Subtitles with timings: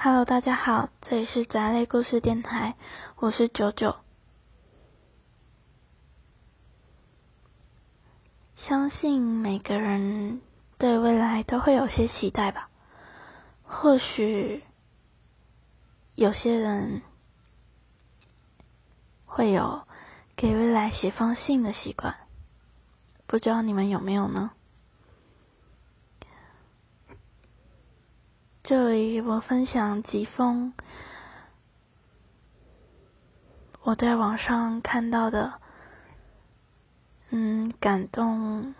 [0.00, 2.76] Hello，大家好，这里是宅类故事电台，
[3.16, 3.96] 我是九九。
[8.54, 10.40] 相信每个人
[10.78, 12.70] 对未来都会有些期待吧。
[13.64, 14.62] 或许
[16.14, 17.02] 有些人
[19.26, 19.82] 会有
[20.36, 22.14] 给未来写封信的习惯，
[23.26, 24.52] 不知道你们有没有呢？
[28.68, 30.74] 这里我分享几封
[33.80, 35.58] 我在网上看到的，
[37.30, 38.74] 嗯，感动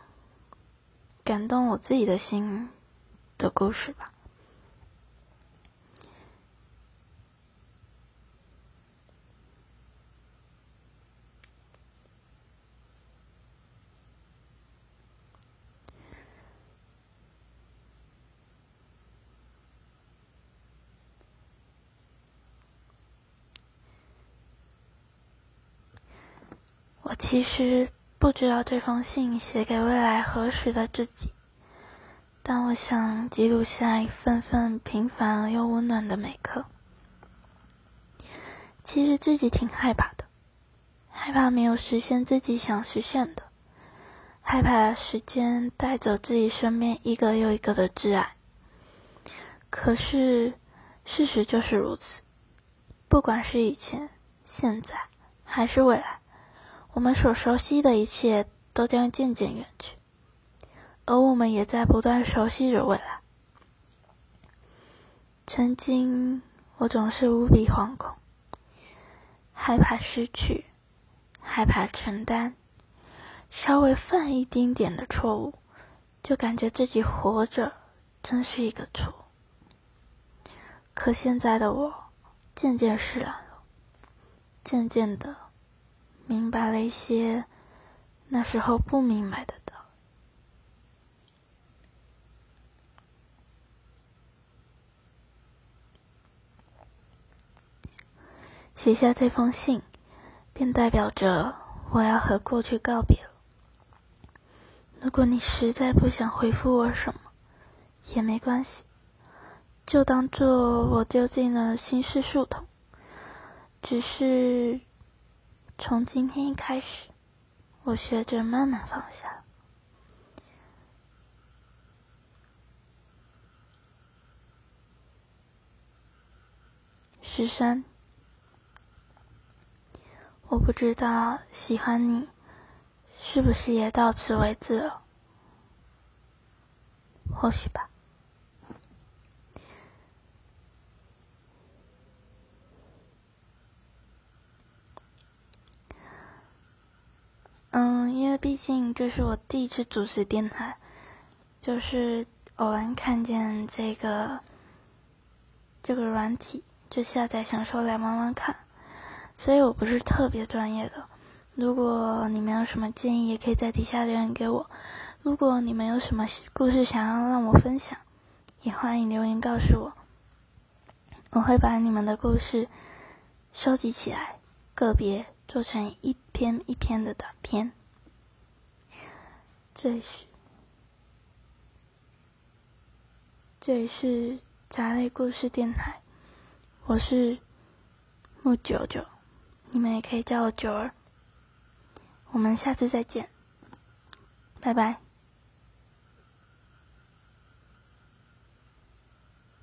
[1.25, 2.69] 感动我自己的心
[3.39, 4.13] 的故事吧。
[27.19, 31.33] 其实不知道这封信写给未来何时的自己，
[32.43, 36.65] 但我想记录下一份份平凡而又温暖的每刻。
[38.85, 40.25] 其实自己挺害怕的，
[41.11, 43.43] 害怕没有实现自己想实现的，
[44.41, 48.37] 害怕时间带走自己身边一个又一个的挚爱。
[49.69, 50.55] 可是
[51.05, 52.23] 事实就是如此，
[53.09, 54.09] 不管是以前、
[54.45, 54.97] 现在
[55.45, 56.21] 还是未来。
[56.93, 59.97] 我们所熟悉的一切都将渐渐远去，
[61.05, 63.21] 而我们也在不断熟悉着未来。
[65.47, 66.43] 曾经，
[66.79, 68.17] 我总是无比惶恐，
[69.53, 70.65] 害怕失去，
[71.41, 72.55] 害怕承担，
[73.49, 75.55] 稍微犯一丁点的错误，
[76.23, 77.73] 就感觉自己活着
[78.23, 79.27] 真是一个错。
[80.95, 81.95] 可现在的我，
[82.57, 83.63] 渐渐释然了，
[84.65, 85.48] 渐渐的。
[86.29, 87.47] 明白了一些
[88.29, 89.87] 那时候不明白的道理。
[98.77, 99.81] 写下这封信，
[100.53, 101.57] 便代表着
[101.93, 103.31] 我要和过去告别了。
[105.01, 107.21] 如果你实在不想回复我什么，
[108.13, 108.85] 也没关系，
[109.87, 112.67] 就当做我丢进了心事树桶。
[113.81, 114.79] 只是。
[115.81, 117.09] 从今天开始，
[117.85, 119.45] 我学着慢慢放下。
[127.23, 127.85] 十三，
[130.49, 132.29] 我不知道喜欢你
[133.21, 135.03] 是不是也到此为止了？
[137.33, 137.89] 或许吧。
[147.71, 150.77] 嗯，因为毕竟这是我第一次主持电台，
[151.61, 152.25] 就是
[152.57, 154.39] 偶然看见这个
[155.83, 158.55] 这个软体，就下载想说来玩玩看，
[159.37, 161.05] 所以我不是特别专业的。
[161.55, 164.71] 如果你们有什么建议，也可以在底下留言给我。
[165.23, 167.99] 如果你们有什么故事想要让我分享，
[168.63, 169.93] 也欢迎留言告诉我，
[171.31, 172.69] 我会把你们的故事
[173.53, 174.39] 收集起来，
[174.75, 176.17] 个别做成一。
[176.39, 177.73] 篇一篇的短篇，
[179.81, 180.27] 这里是
[183.61, 184.37] 这里是
[184.69, 186.01] 杂类故事电台，
[186.87, 187.39] 我是
[188.43, 189.07] 木九九，
[189.71, 190.91] 你们也可以叫我九儿，
[192.33, 193.31] 我们下次再见，
[194.61, 194.99] 拜拜。